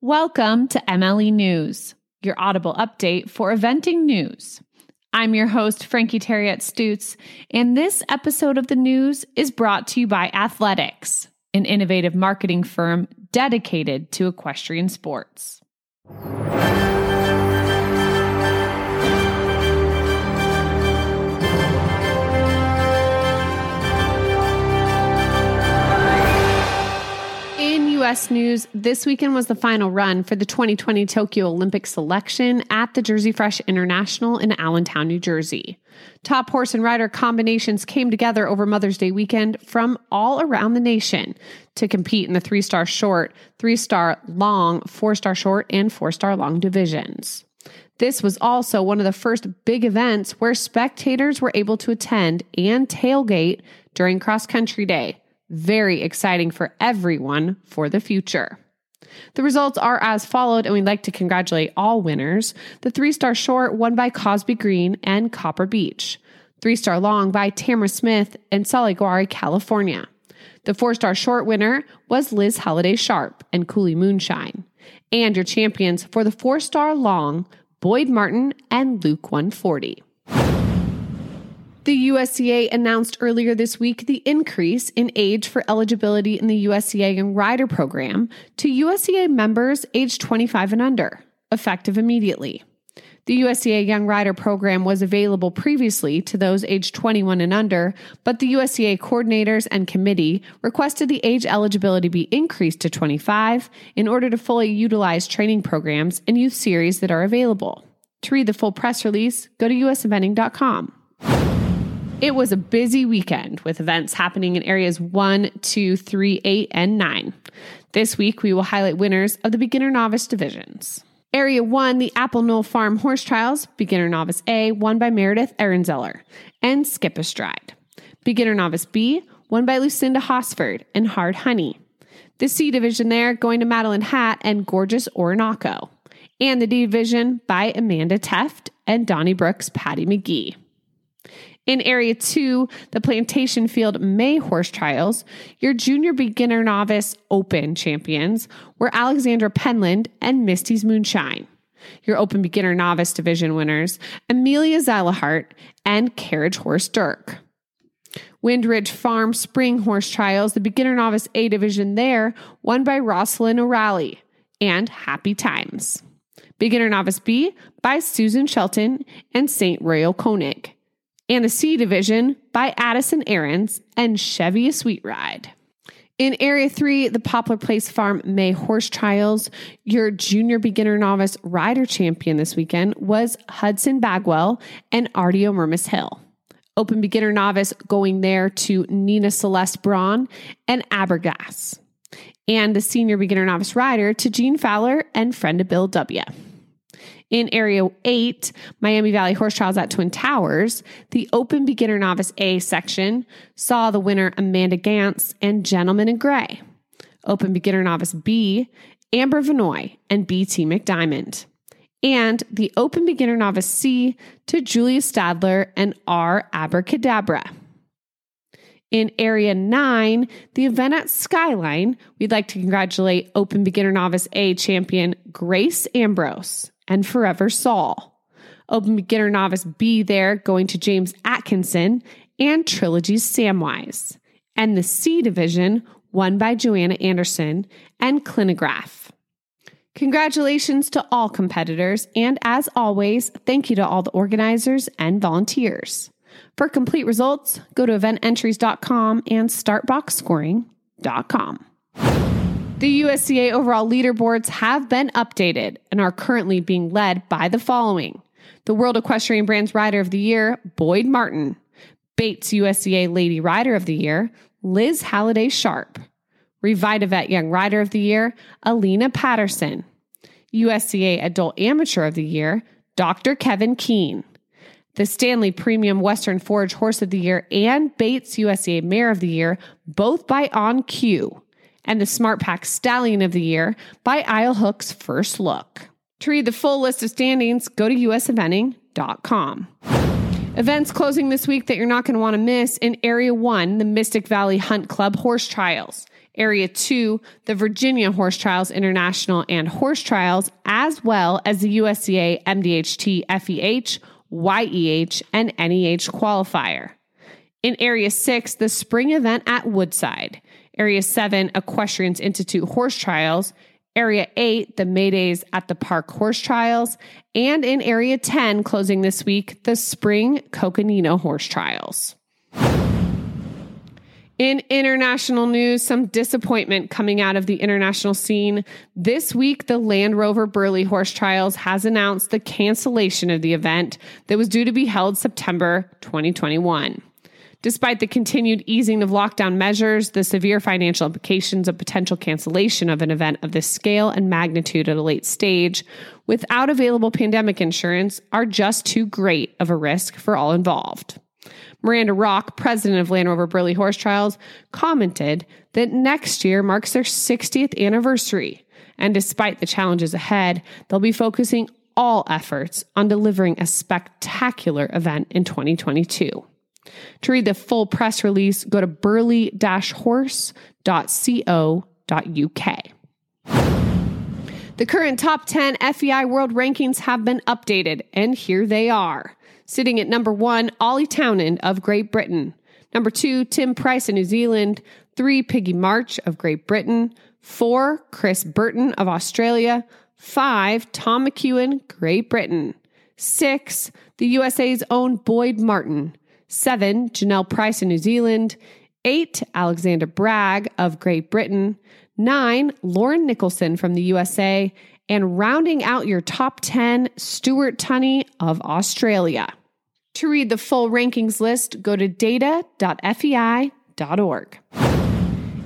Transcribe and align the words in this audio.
Welcome 0.00 0.68
to 0.68 0.82
MLE 0.86 1.32
News, 1.32 1.96
your 2.22 2.36
audible 2.38 2.72
update 2.74 3.28
for 3.28 3.52
eventing 3.52 4.04
news. 4.04 4.62
I'm 5.12 5.34
your 5.34 5.48
host, 5.48 5.86
Frankie 5.86 6.20
Thieriot 6.20 6.58
Stutes, 6.58 7.16
and 7.50 7.76
this 7.76 8.04
episode 8.08 8.58
of 8.58 8.68
the 8.68 8.76
news 8.76 9.24
is 9.34 9.50
brought 9.50 9.88
to 9.88 10.00
you 10.00 10.06
by 10.06 10.30
Athletux, 10.32 11.26
an 11.52 11.64
innovative 11.64 12.14
marketing 12.14 12.62
firm 12.62 13.08
dedicated 13.32 14.12
to 14.12 14.28
equestrian 14.28 14.88
sports. 14.88 15.60
U.S. 28.08 28.30
news, 28.30 28.66
this 28.72 29.04
weekend 29.04 29.34
was 29.34 29.48
the 29.48 29.54
final 29.54 29.90
run 29.90 30.24
for 30.24 30.34
the 30.34 30.46
2020 30.46 31.04
Tokyo 31.04 31.48
Olympic 31.48 31.86
selection 31.86 32.64
at 32.70 32.94
the 32.94 33.02
Jersey 33.02 33.32
Fresh 33.32 33.60
International 33.66 34.38
in 34.38 34.58
Allentown, 34.58 35.08
New 35.08 35.20
Jersey. 35.20 35.78
Top 36.22 36.48
horse 36.48 36.72
and 36.72 36.82
rider 36.82 37.10
combinations 37.10 37.84
came 37.84 38.10
together 38.10 38.48
over 38.48 38.64
Mother's 38.64 38.96
Day 38.96 39.10
weekend 39.10 39.60
from 39.60 39.98
all 40.10 40.40
around 40.40 40.72
the 40.72 40.80
nation 40.80 41.34
to 41.74 41.86
compete 41.86 42.26
in 42.26 42.32
the 42.32 42.40
three 42.40 42.62
star 42.62 42.86
short, 42.86 43.34
three 43.58 43.76
star 43.76 44.18
long, 44.26 44.80
four 44.86 45.14
star 45.14 45.34
short, 45.34 45.66
and 45.68 45.92
four 45.92 46.10
star 46.10 46.34
long 46.34 46.60
divisions. 46.60 47.44
This 47.98 48.22
was 48.22 48.38
also 48.40 48.82
one 48.82 49.00
of 49.00 49.04
the 49.04 49.12
first 49.12 49.46
big 49.66 49.84
events 49.84 50.32
where 50.40 50.54
spectators 50.54 51.42
were 51.42 51.52
able 51.54 51.76
to 51.76 51.90
attend 51.90 52.42
and 52.56 52.88
tailgate 52.88 53.60
during 53.92 54.18
cross 54.18 54.46
country 54.46 54.86
day 54.86 55.18
very 55.50 56.02
exciting 56.02 56.50
for 56.50 56.74
everyone 56.80 57.56
for 57.64 57.88
the 57.88 58.00
future. 58.00 58.58
The 59.34 59.42
results 59.42 59.78
are 59.78 60.02
as 60.02 60.26
followed, 60.26 60.66
and 60.66 60.74
we'd 60.74 60.84
like 60.84 61.02
to 61.04 61.10
congratulate 61.10 61.72
all 61.76 62.02
winners. 62.02 62.54
The 62.82 62.90
three 62.90 63.12
star 63.12 63.34
short 63.34 63.74
won 63.74 63.94
by 63.94 64.10
Cosby 64.10 64.54
Green 64.54 64.96
and 65.02 65.32
Copper 65.32 65.66
Beach, 65.66 66.20
Three 66.60 66.76
star 66.76 66.98
long 66.98 67.30
by 67.30 67.50
Tamara 67.50 67.88
Smith 67.88 68.36
and 68.50 68.64
Solaguayre, 68.64 69.28
California. 69.28 70.08
The 70.64 70.74
four 70.74 70.94
star 70.94 71.14
short 71.14 71.46
winner 71.46 71.84
was 72.08 72.32
Liz 72.32 72.58
Halliday 72.58 72.96
Sharp 72.96 73.44
and 73.52 73.68
Cooley 73.68 73.94
Moonshine. 73.94 74.64
And 75.12 75.36
your 75.36 75.44
champions 75.44 76.04
for 76.04 76.24
the 76.24 76.32
four 76.32 76.58
star 76.58 76.94
long, 76.94 77.46
Boyd 77.80 78.08
Martin 78.08 78.54
and 78.70 79.02
Luke 79.04 79.30
140. 79.30 80.02
The 81.84 82.08
USEA 82.08 82.72
announced 82.72 83.16
earlier 83.20 83.54
this 83.54 83.80
week 83.80 84.06
the 84.06 84.22
increase 84.26 84.90
in 84.90 85.10
age 85.16 85.48
for 85.48 85.64
eligibility 85.68 86.38
in 86.38 86.46
the 86.46 86.66
USEA 86.66 87.16
Young 87.16 87.34
Rider 87.34 87.66
program 87.66 88.28
to 88.58 88.68
USEA 88.68 89.30
members 89.30 89.86
age 89.94 90.18
25 90.18 90.74
and 90.74 90.82
under, 90.82 91.20
effective 91.50 91.96
immediately. 91.96 92.62
The 93.24 93.42
USEA 93.42 93.86
Young 93.86 94.06
Rider 94.06 94.34
program 94.34 94.84
was 94.84 95.02
available 95.02 95.50
previously 95.50 96.20
to 96.22 96.36
those 96.36 96.64
age 96.64 96.92
21 96.92 97.40
and 97.40 97.52
under, 97.52 97.94
but 98.24 98.38
the 98.38 98.54
USEA 98.54 98.98
coordinators 98.98 99.68
and 99.70 99.86
committee 99.86 100.42
requested 100.62 101.08
the 101.08 101.20
age 101.22 101.46
eligibility 101.46 102.08
be 102.08 102.22
increased 102.34 102.80
to 102.80 102.90
25 102.90 103.70
in 103.96 104.08
order 104.08 104.28
to 104.30 104.38
fully 104.38 104.70
utilize 104.70 105.26
training 105.26 105.62
programs 105.62 106.22
and 106.26 106.38
youth 106.38 106.54
series 106.54 107.00
that 107.00 107.10
are 107.10 107.22
available. 107.22 107.84
To 108.22 108.34
read 108.34 108.46
the 108.46 108.54
full 108.54 108.72
press 108.72 109.04
release, 109.04 109.48
go 109.58 109.68
to 109.68 109.74
useventing.com. 109.74 110.92
It 112.20 112.34
was 112.34 112.50
a 112.50 112.56
busy 112.56 113.06
weekend 113.06 113.60
with 113.60 113.78
events 113.78 114.12
happening 114.12 114.56
in 114.56 114.64
areas 114.64 115.00
1, 115.00 115.52
2, 115.62 115.96
3, 115.96 116.40
8, 116.44 116.68
and 116.72 116.98
9. 116.98 117.32
This 117.92 118.18
week, 118.18 118.42
we 118.42 118.52
will 118.52 118.64
highlight 118.64 118.98
winners 118.98 119.38
of 119.44 119.52
the 119.52 119.58
beginner 119.58 119.88
novice 119.88 120.26
divisions. 120.26 121.04
Area 121.32 121.62
1, 121.62 121.98
the 121.98 122.12
Apple 122.16 122.42
Knoll 122.42 122.64
Farm 122.64 122.98
Horse 122.98 123.22
Trials, 123.22 123.66
Beginner 123.76 124.08
Novice 124.08 124.42
A, 124.48 124.72
won 124.72 124.98
by 124.98 125.10
Meredith 125.10 125.56
Ehrenzeller 125.58 126.22
and 126.60 126.88
Skip 126.88 127.18
Astride. 127.18 127.74
Beginner 128.24 128.54
Novice 128.54 128.86
B, 128.86 129.22
won 129.48 129.64
by 129.64 129.78
Lucinda 129.78 130.18
Hosford 130.18 130.84
and 130.96 131.06
Hard 131.06 131.36
Honey. 131.36 131.78
The 132.38 132.48
C 132.48 132.72
division 132.72 133.10
there 133.10 133.32
going 133.32 133.60
to 133.60 133.66
Madeline 133.66 134.00
Hat 134.00 134.38
and 134.40 134.66
Gorgeous 134.66 135.08
Orinoco. 135.14 135.88
And 136.40 136.60
the 136.60 136.66
D 136.66 136.84
division 136.84 137.42
by 137.46 137.72
Amanda 137.76 138.18
Teft 138.18 138.70
and 138.88 139.06
Donnie 139.06 139.34
Brooks 139.34 139.70
Patty 139.72 140.04
McGee. 140.04 140.56
In 141.68 141.82
Area 141.82 142.14
2, 142.14 142.66
the 142.92 143.00
Plantation 143.02 143.68
Field 143.68 144.00
May 144.00 144.38
Horse 144.38 144.70
Trials, 144.70 145.26
your 145.58 145.74
junior 145.74 146.14
beginner 146.14 146.64
novice 146.64 147.14
open 147.30 147.74
champions 147.74 148.48
were 148.78 148.90
Alexandra 148.94 149.50
Penland 149.50 150.06
and 150.22 150.46
Misty's 150.46 150.82
Moonshine. 150.82 151.46
Your 152.04 152.16
open 152.16 152.40
beginner 152.40 152.74
novice 152.74 153.12
division 153.12 153.54
winners, 153.54 153.98
Amelia 154.30 154.80
Zylahart 154.80 155.50
and 155.84 156.16
Carriage 156.16 156.56
Horse 156.56 156.88
Dirk. 156.88 157.36
Windridge 158.40 158.90
Farm 158.90 159.34
Spring 159.34 159.80
Horse 159.80 160.08
Trials, 160.08 160.54
the 160.54 160.60
beginner 160.60 160.94
novice 160.94 161.28
A 161.34 161.50
division 161.50 161.96
there, 161.96 162.32
won 162.62 162.82
by 162.82 162.98
Rosalind 162.98 163.60
O'Reilly 163.60 164.22
and 164.58 164.88
Happy 164.88 165.34
Times. 165.34 166.02
Beginner 166.58 166.88
novice 166.88 167.18
B 167.18 167.54
by 167.82 167.98
Susan 167.98 168.46
Shelton 168.46 169.04
and 169.34 169.50
St. 169.50 169.82
Royal 169.82 170.14
Koenig 170.14 170.74
and 171.28 171.44
the 171.44 171.48
C 171.48 171.76
division 171.76 172.36
by 172.52 172.74
Addison 172.76 173.22
Aarons 173.26 173.80
and 173.96 174.18
Chevy 174.18 174.70
Sweet 174.72 175.02
Ride. 175.04 175.52
In 176.18 176.36
Area 176.40 176.68
3, 176.68 177.08
the 177.08 177.20
Poplar 177.20 177.56
Place 177.56 177.88
Farm 177.88 178.20
May 178.24 178.50
Horse 178.50 178.90
Trials, 178.90 179.50
your 179.84 180.10
junior 180.10 180.58
beginner 180.58 180.98
novice 180.98 181.36
rider 181.44 181.86
champion 181.86 182.36
this 182.36 182.56
weekend 182.56 182.96
was 182.96 183.36
Hudson 183.48 184.00
Bagwell 184.00 184.60
and 184.90 185.12
Artio 185.12 185.54
Murmis 185.54 185.86
Hill. 185.86 186.20
Open 186.76 187.00
beginner 187.00 187.32
novice 187.32 187.72
going 187.86 188.20
there 188.20 188.50
to 188.50 188.84
Nina 188.88 189.30
Celeste 189.30 189.80
Braun 189.82 190.28
and 190.66 190.88
Abergass. 190.90 191.78
And 192.48 192.74
the 192.74 192.80
senior 192.80 193.16
beginner 193.16 193.44
novice 193.44 193.76
rider 193.76 194.12
to 194.14 194.30
Gene 194.30 194.58
Fowler 194.58 195.04
and 195.14 195.36
friend 195.36 195.60
of 195.60 195.68
Bill 195.68 195.86
W. 195.86 196.22
In 197.30 197.48
Area 197.52 197.86
8, 198.04 198.52
Miami 198.80 199.12
Valley 199.12 199.34
Horse 199.34 199.54
Trials 199.54 199.76
at 199.76 199.90
Twin 199.90 200.10
Towers, 200.10 200.82
the 201.10 201.28
Open 201.32 201.64
Beginner 201.64 201.98
Novice 201.98 202.32
A 202.38 202.58
section 202.58 203.26
saw 203.54 203.90
the 203.90 204.00
winner 204.00 204.32
Amanda 204.36 204.78
Gantz 204.78 205.34
and 205.42 205.64
Gentleman 205.64 206.08
in 206.08 206.16
Gray. 206.16 206.62
Open 207.24 207.52
Beginner 207.52 207.82
Novice 207.82 208.14
B, 208.14 208.68
Amber 209.12 209.42
Vanoy 209.42 209.96
and 210.10 210.26
BT 210.26 210.64
McDiamond. 210.66 211.46
And 212.02 212.42
the 212.50 212.72
Open 212.76 213.04
Beginner 213.04 213.36
Novice 213.36 213.66
C 213.66 214.16
to 214.46 214.60
Julia 214.60 215.00
Stadler 215.00 215.72
and 215.76 215.94
R. 216.06 216.48
Abracadabra. 216.52 217.44
In 218.90 219.10
Area 219.18 219.54
9, 219.54 220.28
the 220.54 220.64
event 220.64 220.94
at 220.94 221.10
Skyline, 221.10 221.98
we'd 222.18 222.30
like 222.30 222.48
to 222.48 222.60
congratulate 222.60 223.30
Open 223.34 223.62
Beginner 223.62 223.92
Novice 223.92 224.28
A 224.32 224.54
champion 224.54 225.14
Grace 225.30 225.86
Ambrose 225.94 226.70
and 226.88 227.06
Forever 227.06 227.48
Saul. 227.48 228.18
Open 228.68 228.96
Beginner 228.96 229.30
Novice 229.30 229.64
B 229.64 230.02
there 230.02 230.36
going 230.36 230.66
to 230.68 230.78
James 230.78 231.14
Atkinson 231.24 232.02
and 232.38 232.66
Trilogy's 232.66 233.24
Samwise. 233.24 234.18
And 234.56 234.76
the 234.76 234.82
C 234.82 235.22
division 235.22 235.84
won 236.12 236.38
by 236.38 236.54
Joanna 236.54 236.94
Anderson 236.94 237.66
and 238.00 238.24
Clinograph. 238.24 239.10
Congratulations 239.94 240.88
to 240.90 241.06
all 241.10 241.28
competitors, 241.28 242.06
and 242.14 242.38
as 242.42 242.68
always, 242.76 243.30
thank 243.46 243.68
you 243.68 243.74
to 243.76 243.86
all 243.86 244.02
the 244.02 244.10
organizers 244.10 244.88
and 244.98 245.20
volunteers. 245.20 246.10
For 246.56 246.68
complete 246.68 247.04
results, 247.04 247.60
go 247.74 247.84
to 247.84 247.94
evententries.com 247.94 249.24
and 249.28 249.48
startboxscoring.com. 249.48 252.27
The 252.78 253.02
USEA 253.02 253.50
overall 253.50 253.90
leaderboards 253.90 254.48
have 254.50 254.88
been 254.88 255.10
updated 255.16 255.78
and 255.90 256.00
are 256.00 256.12
currently 256.12 256.60
being 256.60 256.90
led 256.90 257.28
by 257.28 257.48
the 257.48 257.58
following. 257.58 258.22
The 258.66 258.74
World 258.74 258.96
Equestrian 258.96 259.46
Brands 259.46 259.74
Rider 259.74 259.98
of 259.98 260.10
the 260.10 260.18
Year, 260.20 260.60
Boyd 260.76 261.04
Martin, 261.04 261.56
Bates 262.14 262.52
USEA 262.52 263.12
Lady 263.12 263.40
Rider 263.40 263.74
of 263.74 263.86
the 263.86 263.96
Year, 263.96 264.30
Liz 264.62 265.02
Halliday 265.02 265.48
Sharp, 265.48 265.98
Revitavet 266.64 267.28
Young 267.28 267.50
Rider 267.50 267.80
of 267.80 267.90
the 267.90 267.98
Year, 267.98 268.32
Alina 268.62 269.10
Patterson, 269.10 269.84
USEA 270.54 271.20
Adult 271.20 271.58
Amateur 271.58 272.04
of 272.04 272.14
the 272.14 272.22
Year, 272.22 272.62
Dr. 272.94 273.34
Kevin 273.34 273.74
Keene, 273.74 274.22
the 274.94 275.02
Standlee 275.02 275.56
Premium 275.56 276.00
Western 276.00 276.38
Forage 276.38 276.74
Horse 276.74 277.02
of 277.02 277.10
the 277.10 277.18
Year, 277.18 277.48
and 277.50 277.96
Bates 277.96 278.36
USEA 278.36 278.84
Mare 278.84 279.10
of 279.10 279.18
the 279.18 279.26
Year, 279.26 279.58
both 279.84 280.28
by 280.28 280.48
On 280.52 280.84
Cue 280.84 281.42
and 281.88 282.00
the 282.00 282.04
SmartPak 282.04 282.64
Stallion 282.64 283.22
of 283.22 283.32
the 283.32 283.40
Year 283.40 283.74
by 284.04 284.20
Isle 284.20 284.54
Hook's 284.54 284.92
First 284.92 285.40
Look. 285.40 285.88
To 286.20 286.30
read 286.30 286.44
the 286.44 286.52
full 286.52 286.80
list 286.80 287.02
of 287.02 287.10
standings, 287.10 287.66
go 287.66 287.88
to 287.88 287.94
useventing.com. 287.94 289.68
Events 290.56 290.92
closing 290.92 291.28
this 291.28 291.48
week 291.48 291.66
that 291.66 291.76
you're 291.76 291.86
not 291.86 292.04
going 292.04 292.14
to 292.14 292.20
want 292.20 292.34
to 292.34 292.38
miss 292.38 292.76
in 292.78 292.98
Area 293.02 293.32
1, 293.32 293.78
the 293.78 293.84
Mystic 293.84 294.28
Valley 294.28 294.58
Hunt 294.58 294.88
Club 294.88 295.16
Horse 295.16 295.48
Trials. 295.48 296.04
Area 296.34 296.68
2, 296.68 297.20
the 297.46 297.54
Virginia 297.54 298.12
Horse 298.12 298.36
Trials 298.36 298.70
International 298.70 299.44
and 299.48 299.66
Horse 299.66 300.02
Trials, 300.02 300.50
as 300.66 301.02
well 301.02 301.40
as 301.44 301.60
the 301.60 301.78
USEA 301.78 302.42
MDHT 302.44 303.24
FEH, 303.28 303.98
YEH, 304.30 305.22
and 305.32 305.52
NEH 305.58 306.10
qualifier. 306.10 306.90
In 307.62 307.76
Area 307.80 308.10
6, 308.10 308.56
the 308.56 308.68
spring 308.68 309.12
event 309.12 309.44
at 309.46 309.66
Woodside. 309.66 310.42
Area 310.78 311.02
7, 311.02 311.50
Equestrians 311.54 312.20
Institute 312.20 312.68
Horse 312.68 312.96
Trials. 312.96 313.52
Area 313.96 314.28
8, 314.36 314.76
the 314.76 314.84
Maydays 314.84 315.42
at 315.52 315.66
the 315.66 315.74
Park 315.74 316.08
Horse 316.10 316.38
Trials. 316.38 316.96
And 317.34 317.64
in 317.64 317.82
Area 317.82 318.16
10, 318.16 318.62
closing 318.62 319.00
this 319.00 319.24
week, 319.24 319.64
the 319.64 319.74
Spring 319.74 320.40
Coconino 320.52 321.18
Horse 321.18 321.46
Trials. 321.46 322.14
In 324.38 324.62
international 324.70 325.48
news, 325.48 325.82
some 325.82 326.06
disappointment 326.06 326.90
coming 326.90 327.20
out 327.20 327.34
of 327.34 327.46
the 327.46 327.56
international 327.56 328.14
scene. 328.14 328.64
This 328.94 329.34
week, 329.34 329.66
the 329.66 329.78
Land 329.78 330.16
Rover 330.16 330.46
Burghley 330.46 330.84
Horse 330.84 331.10
Trials 331.10 331.56
has 331.56 331.84
announced 331.84 332.30
the 332.30 332.38
cancellation 332.38 333.30
of 333.30 333.42
the 333.42 333.52
event 333.52 333.98
that 334.28 334.38
was 334.38 334.48
due 334.48 334.64
to 334.64 334.70
be 334.70 334.84
held 334.84 335.18
September 335.18 335.90
2021. 336.02 337.02
Despite 337.60 337.98
the 337.98 338.06
continued 338.06 338.62
easing 338.66 339.02
of 339.02 339.10
lockdown 339.10 339.56
measures, 339.56 340.10
the 340.10 340.22
severe 340.22 340.60
financial 340.60 341.06
implications 341.06 341.66
of 341.66 341.76
potential 341.76 342.16
cancellation 342.16 342.88
of 342.88 343.02
an 343.02 343.10
event 343.10 343.38
of 343.42 343.50
this 343.50 343.66
scale 343.66 344.10
and 344.10 344.30
magnitude 344.30 344.88
at 344.88 344.96
a 344.96 345.02
late 345.02 345.26
stage 345.26 345.84
without 346.28 346.70
available 346.70 347.10
pandemic 347.10 347.60
insurance 347.60 348.20
are 348.32 348.46
just 348.46 348.86
too 348.86 349.06
great 349.06 349.56
of 349.58 349.70
a 349.70 349.76
risk 349.76 350.14
for 350.14 350.36
all 350.36 350.52
involved. 350.52 351.18
Miranda 351.82 352.12
Rock, 352.12 352.56
president 352.56 353.00
of 353.00 353.10
Land 353.10 353.28
Rover 353.28 353.48
Burghley 353.48 353.74
Horse 353.74 353.96
Trials, 353.96 354.38
commented 354.70 355.44
that 355.72 355.92
next 355.92 356.44
year 356.44 356.62
marks 356.62 356.92
their 356.92 357.02
60th 357.02 357.76
anniversary. 357.84 358.64
And 358.98 359.14
despite 359.14 359.58
the 359.58 359.66
challenges 359.66 360.14
ahead, 360.14 360.62
they'll 360.88 361.00
be 361.00 361.12
focusing 361.12 361.68
all 361.96 362.24
efforts 362.30 362.84
on 362.94 363.08
delivering 363.08 363.56
a 363.58 363.66
spectacular 363.66 364.88
event 364.92 365.26
in 365.30 365.42
2022. 365.42 366.44
To 367.22 367.32
read 367.32 367.44
the 367.44 367.54
full 367.54 367.86
press 367.86 368.24
release, 368.24 368.64
go 368.64 368.80
to 368.80 368.86
burghley 368.86 369.52
horse.co.uk. 369.62 370.54
The 374.76 374.86
current 374.86 375.18
top 375.18 375.46
10 375.46 375.76
FEI 375.92 376.24
World 376.24 376.54
Rankings 376.54 377.00
have 377.00 377.24
been 377.24 377.42
updated, 377.48 378.02
and 378.12 378.34
here 378.34 378.64
they 378.64 378.88
are. 378.88 379.34
Sitting 379.66 379.98
at 379.98 380.08
number 380.08 380.32
one, 380.32 380.70
Ollie 380.80 381.06
Townend 381.06 381.58
of 381.64 381.82
Great 381.82 382.12
Britain. 382.12 382.54
Number 382.94 383.10
two, 383.10 383.44
Tim 383.44 383.74
Price 383.74 384.08
of 384.08 384.14
New 384.14 384.24
Zealand. 384.24 384.80
Three, 385.16 385.42
Piggy 385.42 385.72
March 385.72 386.20
of 386.26 386.38
Great 386.38 386.68
Britain. 386.68 387.12
Four, 387.40 388.04
Chris 388.12 388.44
Burton 388.44 388.92
of 388.94 389.08
Australia. 389.08 389.84
Five, 390.14 390.90
Tom 390.92 391.26
McEwen, 391.26 391.86
Great 391.88 392.30
Britain. 392.30 392.74
Six, 393.16 393.90
the 394.18 394.26
USA's 394.26 394.84
own 394.90 395.16
Boyd 395.16 395.58
Martin. 395.58 396.16
Seven, 396.48 397.10
Jonelle 397.10 397.48
Price 397.48 397.82
of 397.82 397.88
New 397.88 397.98
Zealand. 397.98 398.56
Eight, 399.04 399.42
Alexander 399.54 400.06
Bragg 400.06 400.68
of 400.76 400.98
Great 400.98 401.30
Britain. 401.30 401.78
Nine, 402.16 402.72
Lauren 402.82 403.26
Nicholson 403.26 403.76
from 403.76 403.94
the 403.94 404.02
USA. 404.02 404.72
And 405.08 405.38
rounding 405.38 405.84
out 405.84 406.06
your 406.06 406.20
top 406.20 406.60
10, 406.60 407.08
Stuart 407.16 407.78
Tinney 407.78 408.26
of 408.40 408.60
Australia. 408.62 409.48
To 410.14 410.28
read 410.28 410.50
the 410.50 410.58
full 410.58 410.90
rankings 410.90 411.40
list, 411.40 411.80
go 411.80 411.94
to 411.96 412.08
data.fei.org. 412.08 412.58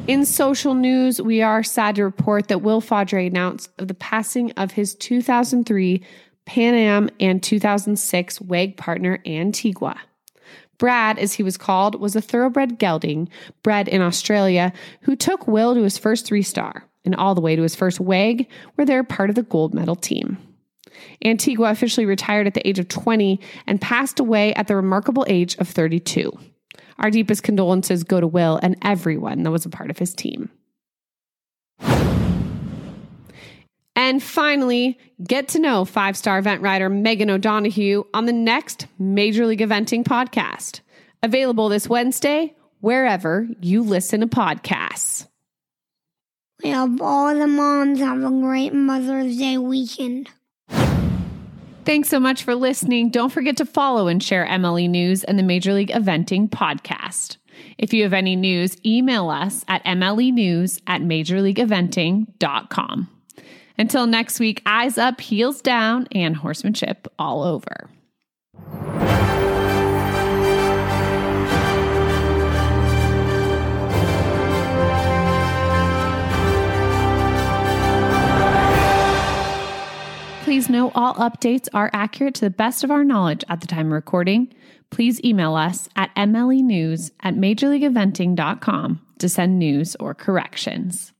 In 0.08 0.26
social 0.26 0.74
news, 0.74 1.22
we 1.22 1.42
are 1.42 1.62
sad 1.62 1.94
to 1.96 2.04
report 2.04 2.48
that 2.48 2.60
Will 2.60 2.80
Faudree 2.80 3.28
announced 3.28 3.70
of 3.78 3.88
the 3.88 3.94
passing 3.94 4.50
of 4.52 4.72
his 4.72 4.94
2003 4.96 6.02
Pan 6.44 6.74
Am 6.74 7.08
and 7.20 7.40
2006 7.42 8.40
WAG 8.40 8.76
partner 8.76 9.20
Antigua. 9.24 9.96
Brad, 10.82 11.16
as 11.16 11.34
he 11.34 11.44
was 11.44 11.56
called, 11.56 12.00
was 12.00 12.16
a 12.16 12.20
thoroughbred 12.20 12.76
gelding 12.76 13.28
bred 13.62 13.86
in 13.86 14.02
Australia 14.02 14.72
who 15.02 15.14
took 15.14 15.46
Will 15.46 15.76
to 15.76 15.82
his 15.84 15.96
first 15.96 16.26
three 16.26 16.42
star 16.42 16.88
and 17.04 17.14
all 17.14 17.36
the 17.36 17.40
way 17.40 17.54
to 17.54 17.62
his 17.62 17.76
first 17.76 18.00
WAG, 18.00 18.48
where 18.74 18.84
they're 18.84 19.04
part 19.04 19.30
of 19.30 19.36
the 19.36 19.44
gold 19.44 19.74
medal 19.74 19.94
team. 19.94 20.38
Antigua 21.24 21.70
officially 21.70 22.04
retired 22.04 22.48
at 22.48 22.54
the 22.54 22.66
age 22.66 22.80
of 22.80 22.88
20 22.88 23.38
and 23.64 23.80
passed 23.80 24.18
away 24.18 24.52
at 24.54 24.66
the 24.66 24.74
remarkable 24.74 25.24
age 25.28 25.56
of 25.58 25.68
32. 25.68 26.32
Our 26.98 27.12
deepest 27.12 27.44
condolences 27.44 28.02
go 28.02 28.20
to 28.20 28.26
Will 28.26 28.58
and 28.60 28.76
everyone 28.82 29.44
that 29.44 29.52
was 29.52 29.64
a 29.64 29.70
part 29.70 29.88
of 29.88 29.98
his 29.98 30.12
team. 30.12 30.50
And 34.12 34.22
finally, 34.22 34.98
get 35.24 35.48
to 35.48 35.58
know 35.58 35.84
five 35.86 36.18
star 36.18 36.38
event 36.38 36.60
rider 36.60 36.90
Megan 36.90 37.30
O'Donoghue 37.30 38.04
on 38.12 38.26
the 38.26 38.32
next 38.34 38.86
Major 38.98 39.46
League 39.46 39.60
Eventing 39.60 40.04
podcast. 40.04 40.80
Available 41.22 41.70
this 41.70 41.88
Wednesday, 41.88 42.54
wherever 42.80 43.48
you 43.62 43.82
listen 43.82 44.20
to 44.20 44.26
podcasts. 44.26 45.28
We 46.62 46.72
hope 46.72 47.00
all 47.00 47.34
the 47.34 47.46
moms 47.46 48.00
have 48.00 48.22
a 48.22 48.28
great 48.28 48.74
Mother's 48.74 49.38
Day 49.38 49.56
weekend. 49.56 50.28
Thanks 51.86 52.10
so 52.10 52.20
much 52.20 52.42
for 52.42 52.54
listening. 52.54 53.08
Don't 53.08 53.32
forget 53.32 53.56
to 53.56 53.64
follow 53.64 54.08
and 54.08 54.22
share 54.22 54.46
MLE 54.46 54.90
News 54.90 55.24
and 55.24 55.38
the 55.38 55.42
Major 55.42 55.72
League 55.72 55.88
Eventing 55.88 56.50
podcast. 56.50 57.38
If 57.78 57.94
you 57.94 58.02
have 58.02 58.12
any 58.12 58.36
news, 58.36 58.76
email 58.84 59.30
us 59.30 59.64
at 59.68 59.82
mlenews 59.86 60.82
at 60.86 61.00
majorleagueeventing.com. 61.00 63.08
Until 63.78 64.06
next 64.06 64.38
week, 64.38 64.62
eyes 64.66 64.98
up, 64.98 65.20
heels 65.20 65.60
down, 65.60 66.06
and 66.12 66.36
horsemanship 66.36 67.08
all 67.18 67.42
over. 67.42 67.90
Please 80.44 80.68
know 80.68 80.92
all 80.94 81.14
updates 81.14 81.68
are 81.72 81.88
accurate 81.94 82.34
to 82.34 82.42
the 82.42 82.50
best 82.50 82.84
of 82.84 82.90
our 82.90 83.04
knowledge 83.04 83.42
at 83.48 83.62
the 83.62 83.66
time 83.66 83.86
of 83.86 83.92
recording. 83.92 84.52
Please 84.90 85.18
email 85.24 85.54
us 85.54 85.88
at 85.96 86.14
mlenews 86.14 87.10
at 87.20 87.34
majorleagueeventing.com 87.34 89.00
to 89.18 89.28
send 89.30 89.58
news 89.58 89.96
or 89.96 90.14
corrections. 90.14 91.11